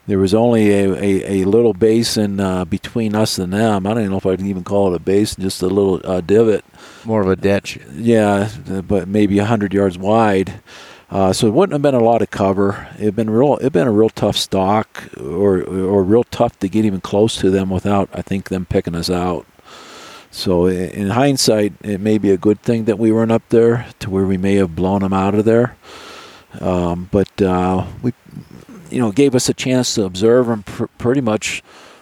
There 0.05 0.19
was 0.19 0.33
only 0.33 0.71
a, 0.71 0.91
a, 0.91 1.41
a 1.41 1.45
little 1.45 1.73
basin 1.73 2.39
uh, 2.39 2.65
between 2.65 3.15
us 3.15 3.39
and 3.39 3.53
them. 3.53 3.87
I 3.87 3.89
don't 3.91 3.99
even 3.99 4.11
know 4.11 4.17
if 4.17 4.25
I'd 4.25 4.41
even 4.41 4.65
call 4.65 4.93
it 4.93 4.97
a 4.97 4.99
basin, 4.99 5.43
just 5.43 5.61
a 5.61 5.67
little 5.67 6.01
uh, 6.03 6.19
divot. 6.19 6.65
More 7.05 7.21
of 7.21 7.29
a 7.29 7.37
ditch. 7.37 7.79
Yeah, 7.93 8.49
but 8.85 9.07
maybe 9.07 9.37
100 9.37 9.73
yards 9.73 9.97
wide 9.97 10.61
uh, 11.13 11.31
so 11.31 11.45
it 11.45 11.53
wouldn't 11.53 11.73
have 11.73 11.81
been 11.83 11.93
a 11.93 12.03
lot 12.03 12.23
of 12.23 12.31
cover. 12.31 12.87
It'd 12.97 13.15
been 13.15 13.29
real. 13.29 13.59
It'd 13.61 13.71
been 13.71 13.87
a 13.87 13.91
real 13.91 14.09
tough 14.09 14.35
stock, 14.35 15.07
or 15.15 15.61
or 15.61 16.03
real 16.03 16.23
tough 16.23 16.57
to 16.57 16.67
get 16.67 16.85
even 16.85 17.01
close 17.01 17.37
to 17.37 17.51
them 17.51 17.69
without 17.69 18.09
I 18.13 18.23
think 18.23 18.49
them 18.49 18.65
picking 18.65 18.95
us 18.95 19.11
out. 19.11 19.45
So 20.33 20.65
in 20.65 21.11
hindsight, 21.11 21.73
it 21.83 22.01
may 22.01 22.17
be 22.17 22.31
a 22.31 22.37
good 22.37 22.59
thing 22.59 22.85
that 22.85 22.97
we 22.97 23.11
weren't 23.11 23.31
up 23.31 23.47
there 23.49 23.85
to 23.99 24.09
where 24.09 24.25
we 24.25 24.35
may 24.35 24.55
have 24.55 24.75
blown 24.75 25.01
them 25.01 25.13
out 25.13 25.35
of 25.35 25.45
there. 25.45 25.77
Um, 26.59 27.07
but 27.11 27.39
uh, 27.39 27.85
we, 28.01 28.13
you 28.89 28.99
know, 28.99 29.11
gave 29.11 29.35
us 29.35 29.47
a 29.47 29.53
chance 29.53 29.93
to 29.93 30.05
observe 30.05 30.47
them 30.47 30.63
pr- 30.63 30.85
pretty 30.97 31.21
much 31.21 31.61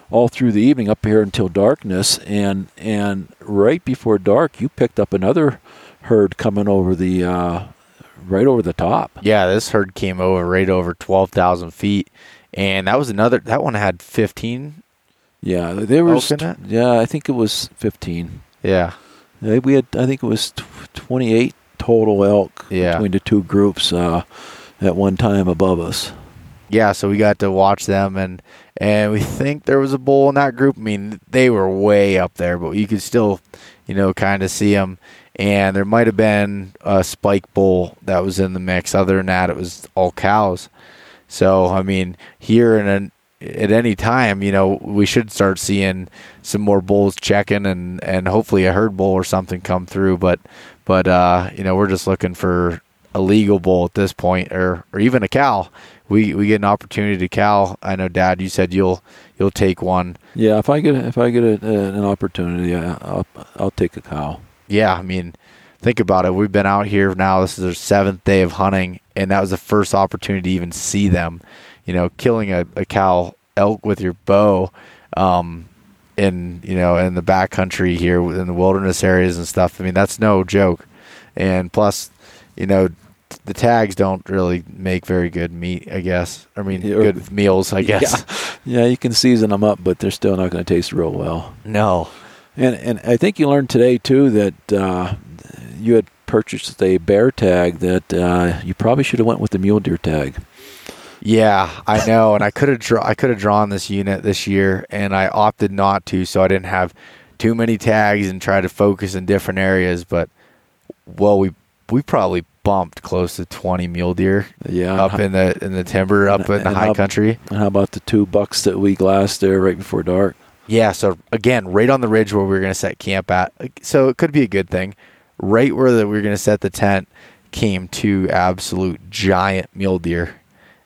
all 0.09 0.29
through 0.29 0.53
the 0.53 0.61
evening 0.61 0.89
up 0.89 1.05
here 1.05 1.21
until 1.21 1.50
darkness, 1.50 2.19
and 2.19 2.67
and 2.77 3.33
right 3.41 3.83
before 3.83 4.17
dark, 4.17 4.61
you 4.61 4.69
picked 4.69 5.00
up 5.00 5.13
another 5.13 5.59
herd 6.03 6.38
coming 6.38 6.67
over 6.69 6.95
the 6.95 7.23
uh, 7.23 7.63
right 8.27 8.47
over 8.47 8.61
the 8.61 8.73
top. 8.73 9.11
Yeah, 9.21 9.47
this 9.47 9.69
herd 9.69 9.93
came 9.93 10.21
over 10.21 10.45
right 10.45 10.69
over 10.69 10.93
twelve 10.93 11.31
thousand 11.31 11.71
feet, 11.71 12.09
and 12.53 12.88
that 12.88 12.97
was 12.97 13.09
another. 13.09 13.39
That 13.39 13.63
one 13.63 13.73
had 13.73 14.01
fifteen. 14.01 14.83
Yeah, 15.41 15.74
there 15.74 16.05
was. 16.05 16.31
Yeah, 16.67 17.00
I 17.00 17.05
think 17.05 17.27
it 17.27 17.31
was 17.33 17.69
fifteen. 17.75 18.41
Yeah, 18.63 18.93
Yeah, 19.41 19.57
We 19.60 19.74
had, 19.74 19.88
I 19.93 20.05
think 20.05 20.21
it 20.21 20.27
was 20.27 20.53
twenty-eight 20.93 21.55
total 21.79 22.24
elk 22.24 22.67
Yeah. 22.69 22.93
between 22.93 23.12
the 23.12 23.19
two 23.19 23.41
groups 23.43 23.91
uh, 23.91 24.24
at 24.79 24.95
one 24.95 25.17
time 25.17 25.48
above 25.48 25.79
us. 25.79 26.12
yeah. 26.69 26.91
So 26.91 27.10
we 27.10 27.17
got 27.17 27.39
to 27.39 27.50
watch 27.50 27.88
them, 27.88 28.17
and 28.17 28.41
and 28.77 29.12
we 29.12 29.19
think 29.19 29.65
there 29.65 29.79
was 29.79 29.93
a 29.93 29.98
bull 29.98 30.29
in 30.29 30.36
that 30.36 30.55
group. 30.55 30.77
I 30.77 30.81
mean, 30.81 31.19
they 31.29 31.50
were 31.50 31.69
way 31.69 32.19
up 32.19 32.36
there, 32.36 32.57
but 32.60 32.71
you 32.71 32.88
could 32.88 33.01
still, 33.01 33.39
you 33.88 33.95
know, 33.95 34.13
kind 34.13 34.43
of 34.43 34.51
see 34.51 34.74
them. 34.74 35.00
And 35.38 35.75
there 35.75 35.86
might 35.86 36.05
have 36.07 36.17
been 36.17 36.74
a 36.81 37.03
spike 37.03 37.51
bull 37.55 37.98
that 38.03 38.19
was 38.24 38.38
in 38.39 38.53
the 38.53 38.60
mix. 38.60 38.93
Other 38.93 39.17
than 39.17 39.25
that, 39.27 39.50
it 39.50 39.55
was 39.55 39.88
all 39.95 40.12
cows. 40.12 40.69
So 41.27 41.65
I 41.67 41.81
mean, 41.81 42.15
here 42.38 42.77
in 42.77 42.86
an 42.88 43.12
at 43.41 43.71
any 43.71 43.95
time, 43.95 44.43
you 44.43 44.51
know, 44.51 44.79
we 44.81 45.05
should 45.05 45.31
start 45.31 45.60
seeing 45.60 46.07
some 46.41 46.62
more 46.62 46.81
bulls 46.81 47.15
checking 47.15 47.65
and 47.65 48.03
and 48.03 48.27
hopefully 48.27 48.65
a 48.65 48.74
herd 48.74 48.95
bull 48.95 49.12
or 49.12 49.24
something 49.24 49.62
come 49.62 49.86
through. 49.86 50.17
But 50.17 50.39
but 50.86 51.07
uh, 51.07 51.50
you 51.55 51.63
know, 51.63 51.75
we're 51.75 51.88
just 51.88 52.07
looking 52.07 52.33
for 52.33 52.81
a 53.13 53.21
legal 53.21 53.60
bull 53.60 53.86
at 53.86 53.93
this 53.93 54.13
point, 54.13 54.51
or 54.51 54.86
or 54.93 55.00
even 55.00 55.24
a 55.24 55.27
cow. 55.27 55.69
We 56.07 56.33
we 56.33 56.48
get 56.48 56.55
an 56.55 56.65
opportunity 56.65 57.17
to 57.17 57.29
cow. 57.29 57.77
I 57.81 57.95
know, 57.95 58.07
Dad, 58.07 58.41
you 58.41 58.50
said 58.50 58.74
you'll 58.74 59.03
you'll 59.39 59.51
take 59.51 59.81
one. 59.81 60.17
Yeah, 60.36 60.60
if 60.60 60.69
I 60.69 60.79
get 60.79 60.95
if 60.95 61.17
I 61.17 61.29
get 61.29 61.43
a, 61.43 61.65
an 61.65 62.03
opportunity, 62.03 62.75
I'll 62.75 63.25
I'll 63.55 63.71
take 63.71 63.98
a 63.98 64.01
cow. 64.01 64.41
Yeah, 64.67 64.93
I 64.93 65.01
mean, 65.01 65.33
think 65.79 66.00
about 66.00 66.25
it. 66.25 66.33
We've 66.36 66.51
been 66.51 66.65
out 66.65 66.88
here 66.88 67.13
now. 67.15 67.41
This 67.41 67.57
is 67.57 67.65
our 67.65 67.74
seventh 67.74 68.24
day 68.24 68.41
of 68.41 68.53
hunting, 68.53 69.00
and 69.15 69.31
that 69.31 69.41
was 69.41 69.50
the 69.50 69.57
first 69.57 69.93
opportunity 69.93 70.50
to 70.50 70.55
even 70.55 70.71
see 70.71 71.07
them. 71.07 71.41
You 71.85 71.93
know, 71.93 72.09
killing 72.17 72.51
a, 72.51 72.65
a 72.75 72.85
cow 72.85 73.33
elk 73.57 73.85
with 73.85 74.00
your 74.01 74.13
bow, 74.25 74.71
um, 75.17 75.67
in 76.17 76.61
you 76.63 76.75
know 76.75 76.97
in 76.97 77.15
the 77.15 77.23
backcountry 77.23 77.97
here 77.97 78.21
in 78.21 78.47
the 78.47 78.53
wilderness 78.53 79.03
areas 79.03 79.38
and 79.38 79.47
stuff. 79.47 79.79
I 79.81 79.83
mean, 79.83 79.93
that's 79.93 80.19
no 80.19 80.43
joke. 80.43 80.85
And 81.35 81.71
plus, 81.71 82.11
you 82.55 82.65
know, 82.67 82.89
the 83.45 83.53
tags 83.53 83.95
don't 83.95 84.27
really 84.29 84.63
make 84.71 85.05
very 85.05 85.29
good 85.29 85.51
meat. 85.51 85.88
I 85.91 86.01
guess. 86.01 86.45
I 86.55 86.61
mean, 86.61 86.81
Yeah. 86.81 86.95
good 86.95 87.31
meals. 87.31 87.73
I 87.73 87.81
guess. 87.93 88.25
Yeah, 88.65 88.85
you 88.85 88.97
can 88.97 89.13
season 89.13 89.50
them 89.50 89.63
up, 89.63 89.79
but 89.83 90.00
they're 90.00 90.11
still 90.11 90.35
not 90.38 90.51
going 90.51 90.63
to 90.63 90.73
taste 90.73 90.91
real 90.93 91.11
well. 91.11 91.53
No. 91.65 92.09
And 92.57 92.75
and 92.75 93.00
I 93.05 93.17
think 93.17 93.39
you 93.39 93.47
learned 93.50 93.69
today 93.69 93.97
too 93.97 94.29
that 94.31 94.73
uh, 94.73 95.15
you 95.79 95.95
had 95.95 96.05
purchased 96.27 96.81
a 96.83 96.97
bear 96.97 97.31
tag 97.31 97.79
that 97.79 98.13
uh, 98.13 98.59
you 98.63 98.73
probably 98.73 99.03
should 99.03 99.19
have 99.19 99.25
went 99.25 99.39
with 99.39 99.51
the 99.51 99.59
mule 99.59 99.79
deer 99.79 99.97
tag. 99.97 100.35
Yeah, 101.22 101.70
I 101.86 102.06
know, 102.08 102.34
and 102.36 102.44
I 102.44 102.51
could 102.51 102.70
have 102.70 102.80
draw 102.80 103.06
I 103.06 103.13
could 103.13 103.30
have 103.30 103.40
drawn 103.40 103.70
this 103.70 103.90
unit 103.90 104.24
this 104.24 104.48
year, 104.48 104.86
and 104.90 105.16
I 105.16 105.28
opted 105.28 105.72
not 105.72 106.06
to, 106.08 106.25
so 106.25 106.42
I 106.42 106.48
didn't 106.48 106.66
have 106.66 106.94
too 107.38 107.54
many 107.56 107.78
tags 107.78 108.28
and 108.30 108.42
try 108.42 108.62
to 108.62 108.70
focus 108.70 109.13
in 109.16 109.25
different 109.25 109.60
areas. 109.60 110.04
But 110.04 110.30
well, 111.06 111.38
we 111.38 111.51
we 111.92 112.01
probably 112.01 112.44
bumped 112.63 113.01
close 113.04 113.36
to 113.36 113.46
twenty 113.46 113.88
mule 113.88 114.13
deer 114.16 114.48
Yeah, 114.68 114.94
up 115.04 115.20
in 115.20 115.32
the 115.32 115.58
in 115.63 115.74
the 115.74 115.84
timber, 115.84 116.28
up 116.28 116.50
in 116.50 116.63
the 116.63 116.74
high 116.74 116.88
how- 116.88 116.94
country. 116.96 117.38
And 117.50 117.60
how 117.60 117.68
about 117.68 117.92
the 117.92 118.00
two 118.01 118.25
bucks 118.25 118.63
that 118.63 118.80
we 118.80 118.96
glassed 118.96 119.42
there 119.42 119.60
right 119.62 119.78
before 119.78 120.01
dark? 120.04 120.36
Yeah, 120.68 120.92
so 120.92 121.18
again, 121.32 121.68
right 121.68 121.90
on 121.90 122.01
the 122.01 122.08
ridge 122.08 122.34
where 122.34 122.44
we 122.44 122.50
were 122.50 122.60
going 122.62 122.72
to 122.72 122.75
set 122.80 122.98
camp 122.98 123.30
at. 123.30 123.51
So 123.82 124.10
it 124.10 124.18
could 124.18 124.32
be 124.32 124.44
a 124.44 124.48
good 124.48 124.70
thing. 124.70 124.96
Right 125.38 125.75
where 125.75 125.92
the, 125.92 126.08
we 126.08 126.16
were 126.16 126.22
going 126.22 126.34
to 126.36 126.42
set 126.42 126.62
the 126.62 126.70
tent 126.70 127.10
came 127.51 127.88
two 127.90 128.28
absolute 128.30 129.10
giant 129.10 129.68
mule 129.75 130.00
deer 130.00 130.36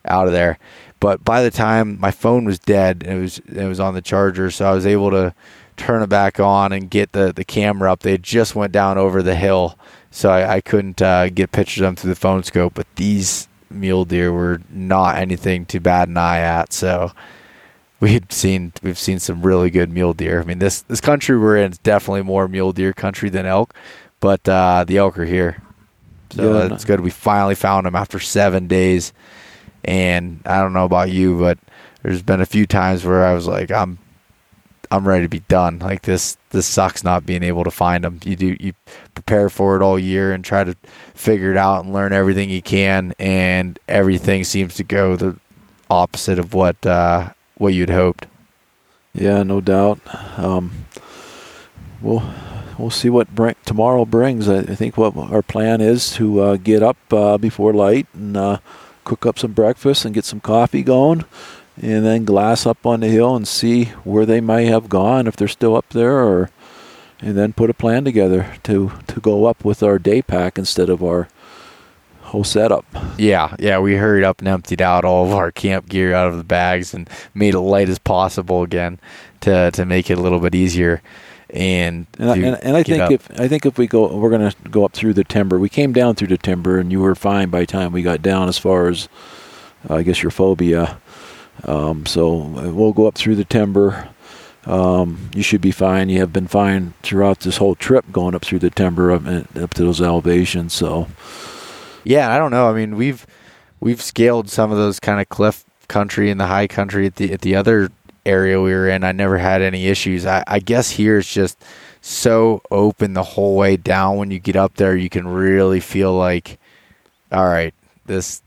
out 0.07 0.27
of 0.27 0.33
there. 0.33 0.57
But 0.99 1.23
by 1.23 1.43
the 1.43 1.51
time 1.51 1.99
my 1.99 2.11
phone 2.11 2.45
was 2.45 2.59
dead, 2.59 3.03
it 3.03 3.15
was 3.19 3.39
it 3.39 3.65
was 3.65 3.79
on 3.79 3.93
the 3.93 4.01
charger, 4.01 4.49
so 4.51 4.65
I 4.65 4.73
was 4.73 4.85
able 4.85 5.11
to 5.11 5.33
turn 5.77 6.01
it 6.01 6.07
back 6.07 6.39
on 6.39 6.71
and 6.71 6.89
get 6.89 7.11
the, 7.11 7.33
the 7.33 7.43
camera 7.43 7.91
up. 7.91 7.99
They 7.99 8.17
just 8.17 8.55
went 8.55 8.71
down 8.71 8.97
over 8.97 9.21
the 9.21 9.35
hill, 9.35 9.77
so 10.09 10.29
I, 10.29 10.55
I 10.55 10.61
couldn't 10.61 11.01
uh, 11.01 11.29
get 11.29 11.51
pictures 11.51 11.81
of 11.81 11.87
them 11.87 11.95
through 11.97 12.09
the 12.11 12.15
phone 12.19 12.43
scope. 12.43 12.73
But 12.75 12.87
these 12.95 13.47
mule 13.69 14.05
deer 14.05 14.31
were 14.31 14.61
not 14.69 15.17
anything 15.17 15.65
to 15.67 15.79
bat 15.79 16.07
an 16.07 16.17
eye 16.17 16.39
at. 16.39 16.71
So 16.73 17.11
we've 17.99 18.23
seen 18.29 18.71
we've 18.81 18.99
seen 18.99 19.19
some 19.19 19.41
really 19.41 19.69
good 19.69 19.91
mule 19.91 20.13
deer. 20.13 20.41
I 20.41 20.45
mean 20.45 20.59
this 20.59 20.81
this 20.83 21.01
country 21.01 21.37
we're 21.37 21.57
in 21.57 21.71
is 21.71 21.77
definitely 21.79 22.23
more 22.23 22.47
mule 22.47 22.71
deer 22.71 22.93
country 22.93 23.29
than 23.29 23.45
elk, 23.45 23.73
but 24.19 24.47
uh, 24.47 24.85
the 24.87 24.97
elk 24.97 25.17
are 25.17 25.25
here, 25.25 25.61
so 26.31 26.53
Yeah, 26.53 26.67
that's 26.67 26.85
good. 26.85 27.01
We 27.01 27.09
finally 27.09 27.55
found 27.55 27.85
them 27.85 27.95
after 27.95 28.19
seven 28.19 28.67
days, 28.67 29.13
and 29.85 30.41
I 30.45 30.59
don't 30.59 30.73
know 30.73 30.85
about 30.85 31.11
you, 31.11 31.39
but 31.39 31.57
there's 32.03 32.21
been 32.21 32.41
a 32.41 32.45
few 32.45 32.67
times 32.67 33.05
where 33.05 33.25
I 33.25 33.33
was 33.33 33.47
like, 33.47 33.71
I'm 33.71 33.97
I'm 34.91 35.07
ready 35.07 35.25
to 35.25 35.29
be 35.29 35.39
done. 35.41 35.79
Like 35.79 36.03
this 36.03 36.37
this 36.51 36.65
sucks 36.65 37.03
not 37.03 37.25
being 37.25 37.43
able 37.43 37.63
to 37.63 37.71
find 37.71 38.03
them. 38.03 38.19
You 38.23 38.35
do 38.35 38.57
you 38.59 38.73
prepare 39.13 39.49
for 39.49 39.75
it 39.75 39.81
all 39.81 39.97
year 39.97 40.33
and 40.33 40.43
try 40.43 40.63
to 40.63 40.75
figure 41.13 41.51
it 41.51 41.57
out 41.57 41.85
and 41.85 41.93
learn 41.93 42.13
everything 42.13 42.49
you 42.49 42.61
can, 42.61 43.13
and 43.19 43.79
everything 43.87 44.43
seems 44.43 44.75
to 44.75 44.83
go 44.83 45.15
the 45.15 45.37
opposite 45.89 46.39
of 46.39 46.53
what 46.53 46.85
uh, 46.85 47.29
what 47.57 47.73
you'd 47.73 47.89
hoped. 47.89 48.27
Yeah, 49.13 49.43
no 49.43 49.61
doubt. 49.61 49.99
Um, 50.37 50.85
we'll 52.01 52.23
we'll 52.77 52.89
see 52.89 53.09
what 53.09 53.33
bring, 53.33 53.55
tomorrow 53.65 54.05
brings. 54.05 54.47
I, 54.47 54.59
I 54.59 54.75
think 54.75 54.97
what 54.97 55.15
our 55.17 55.41
plan 55.41 55.81
is 55.81 56.11
to 56.13 56.41
uh, 56.41 56.55
get 56.57 56.83
up 56.83 56.97
uh, 57.11 57.37
before 57.37 57.73
light 57.73 58.07
and 58.13 58.37
uh, 58.37 58.59
cook 59.05 59.25
up 59.25 59.39
some 59.39 59.53
breakfast 59.53 60.03
and 60.03 60.13
get 60.13 60.25
some 60.25 60.41
coffee 60.41 60.83
going, 60.83 61.23
and 61.81 62.05
then 62.05 62.25
glass 62.25 62.65
up 62.65 62.85
on 62.85 62.99
the 62.99 63.07
hill 63.07 63.35
and 63.35 63.47
see 63.47 63.85
where 64.03 64.25
they 64.25 64.41
might 64.41 64.67
have 64.67 64.89
gone 64.89 65.27
if 65.27 65.37
they're 65.37 65.47
still 65.47 65.75
up 65.75 65.87
there, 65.89 66.19
or 66.19 66.49
and 67.21 67.37
then 67.37 67.53
put 67.53 67.69
a 67.69 67.73
plan 67.73 68.03
together 68.03 68.53
to 68.63 68.91
to 69.07 69.21
go 69.21 69.45
up 69.45 69.63
with 69.63 69.81
our 69.81 69.97
day 69.97 70.21
pack 70.21 70.57
instead 70.57 70.89
of 70.89 71.01
our 71.03 71.29
whole 72.25 72.43
setup. 72.43 72.85
Yeah, 73.17 73.55
yeah, 73.59 73.79
we 73.79 73.95
hurried 73.95 74.23
up 74.23 74.39
and 74.39 74.47
emptied 74.47 74.81
out 74.81 75.05
all 75.05 75.25
of 75.25 75.31
our 75.31 75.51
camp 75.51 75.87
gear 75.87 76.13
out 76.13 76.27
of 76.27 76.37
the 76.37 76.43
bags 76.43 76.93
and 76.93 77.09
made 77.33 77.53
it 77.53 77.59
light 77.59 77.87
as 77.87 77.99
possible 77.99 78.63
again 78.63 78.99
to 79.41 79.71
to 79.71 79.85
make 79.85 80.09
it 80.09 80.17
a 80.17 80.21
little 80.21 80.39
bit 80.39 80.55
easier. 80.55 81.01
And 81.49 82.07
And, 82.17 82.29
I, 82.29 82.35
and, 82.37 82.63
and 82.63 82.77
I 82.77 82.83
think 82.83 83.03
up. 83.03 83.11
if 83.11 83.39
I 83.39 83.47
think 83.47 83.65
if 83.65 83.77
we 83.77 83.87
go, 83.87 84.15
we're 84.17 84.29
going 84.31 84.49
to 84.49 84.69
go 84.69 84.83
up 84.83 84.93
through 84.93 85.13
the 85.13 85.23
timber. 85.23 85.59
We 85.59 85.69
came 85.69 85.93
down 85.93 86.15
through 86.15 86.29
the 86.29 86.37
timber, 86.37 86.79
and 86.79 86.91
you 86.91 87.01
were 87.01 87.15
fine 87.15 87.49
by 87.49 87.61
the 87.61 87.65
time 87.67 87.91
we 87.91 88.01
got 88.01 88.21
down. 88.21 88.47
As 88.49 88.57
far 88.57 88.87
as 88.87 89.07
uh, 89.89 89.95
I 89.95 90.03
guess 90.03 90.23
your 90.23 90.31
phobia, 90.31 90.99
um, 91.65 92.05
so 92.05 92.41
uh, 92.41 92.73
we'll 92.73 92.93
go 92.93 93.07
up 93.07 93.15
through 93.15 93.35
the 93.35 93.45
timber. 93.45 94.09
Um, 94.65 95.29
you 95.35 95.43
should 95.43 95.61
be 95.61 95.71
fine. 95.71 96.09
You 96.09 96.19
have 96.21 96.33
been 96.33 96.47
fine 96.47 96.93
throughout 97.03 97.41
this 97.41 97.57
whole 97.57 97.75
trip, 97.75 98.05
going 98.11 98.33
up 98.33 98.43
through 98.43 98.59
the 98.59 98.71
timber 98.71 99.11
up, 99.11 99.25
up 99.27 99.73
to 99.75 99.83
those 99.83 100.01
elevations. 100.01 100.73
So 100.73 101.07
Yeah, 102.03 102.33
I 102.33 102.39
don't 102.39 102.51
know. 102.51 102.69
I 102.69 102.73
mean, 102.73 102.95
we've 102.95 103.27
we've 103.79 104.01
scaled 104.01 104.49
some 104.49 104.71
of 104.71 104.77
those 104.77 104.99
kind 104.99 105.21
of 105.21 105.29
cliff 105.29 105.63
country 105.87 106.31
and 106.31 106.39
the 106.39 106.47
high 106.47 106.67
country 106.67 107.05
at 107.05 107.17
the 107.17 107.31
at 107.31 107.41
the 107.41 107.55
other 107.55 107.91
area 108.25 108.61
we 108.61 108.71
were 108.71 108.89
in. 108.89 109.03
I 109.03 109.11
never 109.11 109.37
had 109.37 109.61
any 109.61 109.87
issues. 109.87 110.25
I, 110.25 110.43
I 110.47 110.59
guess 110.59 110.91
here 110.91 111.19
it's 111.19 111.31
just 111.31 111.63
so 112.01 112.61
open 112.69 113.13
the 113.13 113.23
whole 113.23 113.55
way 113.55 113.77
down. 113.77 114.17
When 114.17 114.31
you 114.31 114.39
get 114.39 114.55
up 114.55 114.75
there, 114.75 114.95
you 114.95 115.09
can 115.09 115.27
really 115.27 115.79
feel 115.79 116.13
like, 116.13 116.59
all 117.31 117.45
right, 117.45 117.73
this, 118.05 118.41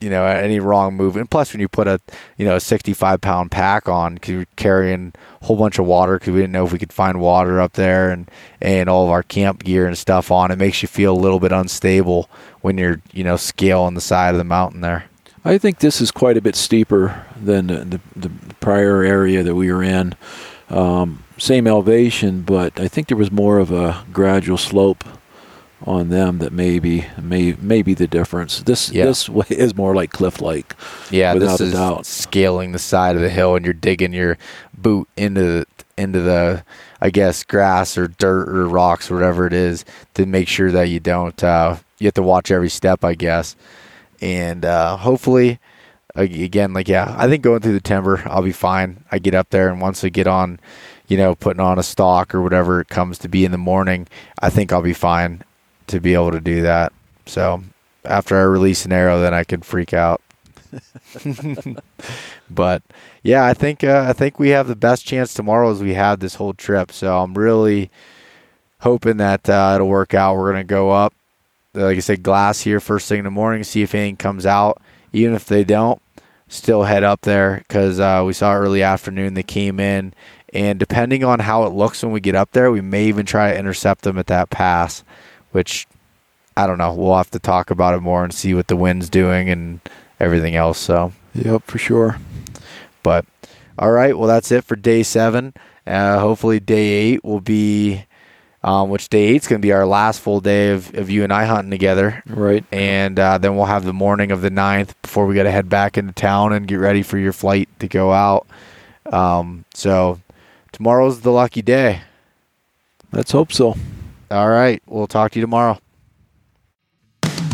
you 0.00 0.10
know, 0.10 0.24
any 0.24 0.60
wrong 0.60 0.94
move. 0.94 1.16
And 1.16 1.30
plus, 1.30 1.52
when 1.52 1.60
you 1.60 1.68
put 1.68 1.86
a 1.86 2.00
you 2.36 2.44
know 2.44 2.56
a 2.56 2.60
65 2.60 3.20
pound 3.20 3.50
pack 3.50 3.88
on, 3.88 4.14
because 4.14 4.30
you're 4.30 4.46
carrying 4.56 5.12
a 5.40 5.44
whole 5.44 5.56
bunch 5.56 5.78
of 5.78 5.86
water, 5.86 6.18
because 6.18 6.32
we 6.32 6.40
didn't 6.40 6.52
know 6.52 6.66
if 6.66 6.72
we 6.72 6.78
could 6.78 6.92
find 6.92 7.20
water 7.20 7.60
up 7.60 7.74
there, 7.74 8.10
and 8.10 8.30
and 8.60 8.88
all 8.88 9.04
of 9.04 9.10
our 9.10 9.22
camp 9.22 9.64
gear 9.64 9.86
and 9.86 9.96
stuff 9.96 10.30
on, 10.30 10.50
it 10.50 10.58
makes 10.58 10.82
you 10.82 10.88
feel 10.88 11.14
a 11.14 11.18
little 11.18 11.40
bit 11.40 11.52
unstable 11.52 12.28
when 12.60 12.78
you're 12.78 13.00
you 13.12 13.24
know 13.24 13.36
scaling 13.36 13.94
the 13.94 14.00
side 14.00 14.34
of 14.34 14.38
the 14.38 14.44
mountain 14.44 14.80
there. 14.80 15.06
I 15.46 15.58
think 15.58 15.78
this 15.78 16.00
is 16.00 16.10
quite 16.10 16.36
a 16.36 16.40
bit 16.40 16.56
steeper 16.56 17.24
than 17.40 17.68
the, 17.68 17.84
the, 17.84 18.00
the 18.16 18.45
prior 18.66 19.04
area 19.04 19.44
that 19.44 19.54
we 19.54 19.70
were 19.70 19.84
in. 19.84 20.12
Um, 20.70 21.22
same 21.38 21.68
elevation, 21.68 22.40
but 22.40 22.80
I 22.80 22.88
think 22.88 23.06
there 23.06 23.16
was 23.16 23.30
more 23.30 23.60
of 23.60 23.70
a 23.70 24.04
gradual 24.12 24.58
slope 24.58 25.04
on 25.84 26.08
them 26.08 26.38
that 26.38 26.52
maybe 26.52 27.04
may 27.22 27.54
maybe 27.60 27.94
the 27.94 28.08
difference. 28.08 28.62
This 28.62 28.90
Yeah. 28.90 29.04
this 29.04 29.28
way 29.28 29.46
is 29.50 29.76
more 29.76 29.94
like 29.94 30.10
cliff 30.10 30.40
like. 30.40 30.74
Yeah, 31.12 31.34
Without 31.34 31.58
this 31.58 31.60
a 31.60 31.64
is 31.64 31.72
doubt. 31.74 32.06
scaling 32.06 32.72
the 32.72 32.80
side 32.80 33.14
of 33.14 33.22
the 33.22 33.28
hill, 33.30 33.54
and 33.54 33.64
you're 33.64 33.72
digging 33.72 34.12
your 34.12 34.36
boot 34.76 35.06
into 35.16 35.42
the 35.42 35.66
into 35.96 36.20
the, 36.20 36.64
I 37.00 37.10
guess, 37.10 37.44
grass 37.44 37.96
or 37.96 38.08
dirt 38.08 38.48
or 38.48 38.66
rocks 38.68 39.10
or 39.12 39.14
whatever 39.14 39.46
it 39.46 39.52
is 39.52 39.84
to 40.14 40.26
make 40.26 40.48
sure 40.48 40.72
that 40.72 40.88
you 40.88 40.98
don't. 40.98 41.40
Uh, 41.44 41.76
you 42.00 42.08
have 42.08 42.14
to 42.14 42.22
watch 42.22 42.50
every 42.50 42.68
step, 42.68 43.04
I 43.04 43.14
guess, 43.14 43.54
and 44.20 44.64
uh, 44.64 44.96
hopefully, 44.96 45.60
again, 46.16 46.72
like 46.72 46.88
yeah, 46.88 47.14
I 47.16 47.28
think 47.28 47.42
going 47.42 47.60
through 47.60 47.74
the 47.74 47.80
timber, 47.80 48.22
I'll 48.26 48.42
be 48.42 48.52
fine. 48.52 49.04
I 49.10 49.18
get 49.18 49.34
up 49.34 49.50
there, 49.50 49.68
and 49.68 49.80
once 49.80 50.02
I 50.04 50.08
get 50.08 50.26
on, 50.26 50.58
you 51.08 51.16
know, 51.16 51.34
putting 51.34 51.60
on 51.60 51.78
a 51.78 51.82
stalk 51.82 52.34
or 52.34 52.42
whatever 52.42 52.80
it 52.80 52.88
comes 52.88 53.18
to 53.18 53.28
be 53.28 53.44
in 53.44 53.52
the 53.52 53.58
morning, 53.58 54.08
I 54.40 54.50
think 54.50 54.72
I'll 54.72 54.82
be 54.82 54.94
fine 54.94 55.42
to 55.88 56.00
be 56.00 56.14
able 56.14 56.32
to 56.32 56.40
do 56.40 56.62
that. 56.62 56.92
So 57.26 57.62
after 58.04 58.36
I 58.36 58.42
release 58.42 58.84
an 58.84 58.92
arrow, 58.92 59.20
then 59.20 59.34
I 59.34 59.44
can 59.44 59.60
freak 59.60 59.92
out. 59.92 60.20
but 62.50 62.82
yeah, 63.22 63.44
I 63.44 63.54
think 63.54 63.84
uh, 63.84 64.04
I 64.08 64.12
think 64.12 64.38
we 64.38 64.50
have 64.50 64.68
the 64.68 64.76
best 64.76 65.06
chance 65.06 65.32
tomorrow 65.34 65.70
as 65.70 65.82
we 65.82 65.94
have 65.94 66.20
this 66.20 66.34
whole 66.34 66.54
trip. 66.54 66.92
So 66.92 67.18
I'm 67.18 67.34
really 67.34 67.90
hoping 68.80 69.16
that 69.18 69.48
uh, 69.48 69.72
it'll 69.74 69.88
work 69.88 70.14
out. 70.14 70.36
We're 70.36 70.52
gonna 70.52 70.64
go 70.64 70.90
up, 70.90 71.14
like 71.74 71.96
I 71.96 72.00
said, 72.00 72.22
glass 72.22 72.60
here 72.60 72.80
first 72.80 73.08
thing 73.08 73.18
in 73.18 73.24
the 73.24 73.30
morning, 73.30 73.64
see 73.64 73.82
if 73.82 73.94
anything 73.94 74.16
comes 74.16 74.46
out. 74.46 74.80
Even 75.12 75.34
if 75.34 75.46
they 75.46 75.64
don't, 75.64 76.00
still 76.48 76.84
head 76.84 77.02
up 77.02 77.22
there 77.22 77.58
because 77.66 77.98
uh, 78.00 78.22
we 78.24 78.32
saw 78.32 78.54
early 78.54 78.82
afternoon 78.82 79.34
they 79.34 79.42
came 79.42 79.80
in, 79.80 80.14
and 80.52 80.78
depending 80.78 81.24
on 81.24 81.40
how 81.40 81.64
it 81.64 81.70
looks 81.72 82.02
when 82.02 82.12
we 82.12 82.20
get 82.20 82.34
up 82.34 82.52
there, 82.52 82.70
we 82.70 82.80
may 82.80 83.06
even 83.06 83.26
try 83.26 83.52
to 83.52 83.58
intercept 83.58 84.02
them 84.02 84.18
at 84.18 84.28
that 84.28 84.50
pass, 84.50 85.04
which 85.52 85.86
I 86.56 86.66
don't 86.66 86.78
know. 86.78 86.94
We'll 86.94 87.16
have 87.16 87.30
to 87.32 87.38
talk 87.38 87.70
about 87.70 87.94
it 87.94 88.00
more 88.00 88.24
and 88.24 88.32
see 88.32 88.54
what 88.54 88.68
the 88.68 88.76
wind's 88.76 89.10
doing 89.10 89.50
and 89.50 89.80
everything 90.18 90.56
else. 90.56 90.78
So, 90.78 91.12
yep, 91.34 91.64
for 91.64 91.78
sure. 91.78 92.18
But 93.02 93.26
all 93.78 93.92
right, 93.92 94.16
well 94.16 94.28
that's 94.28 94.50
it 94.50 94.64
for 94.64 94.76
day 94.76 95.02
seven. 95.02 95.52
Uh, 95.86 96.18
hopefully 96.18 96.58
day 96.58 96.88
eight 96.88 97.24
will 97.24 97.40
be, 97.40 98.05
um, 98.66 98.90
which 98.90 99.08
day 99.08 99.28
eight's 99.28 99.46
going 99.46 99.60
to 99.62 99.64
be 99.64 99.72
our 99.72 99.86
last 99.86 100.20
full 100.20 100.40
day 100.40 100.72
of, 100.72 100.92
of 100.94 101.08
you 101.08 101.22
and 101.22 101.32
I 101.32 101.44
hunting 101.44 101.70
together. 101.70 102.20
Right. 102.26 102.64
And 102.72 103.16
uh, 103.16 103.38
then 103.38 103.54
we'll 103.54 103.66
have 103.66 103.84
the 103.84 103.92
morning 103.92 104.32
of 104.32 104.40
the 104.40 104.50
ninth 104.50 105.00
before 105.02 105.24
we 105.24 105.36
got 105.36 105.44
to 105.44 105.52
head 105.52 105.68
back 105.68 105.96
into 105.96 106.12
town 106.12 106.52
and 106.52 106.66
get 106.66 106.80
ready 106.80 107.04
for 107.04 107.16
your 107.16 107.32
flight 107.32 107.68
to 107.78 107.86
go 107.86 108.10
out. 108.12 108.44
Um, 109.12 109.64
so 109.72 110.20
tomorrow's 110.72 111.20
the 111.20 111.30
lucky 111.30 111.62
day. 111.62 112.00
Let's 113.12 113.30
hope 113.30 113.52
so. 113.52 113.76
All 114.32 114.50
right, 114.50 114.82
we'll 114.86 115.06
talk 115.06 115.30
to 115.30 115.38
you 115.38 115.42
tomorrow. 115.42 115.78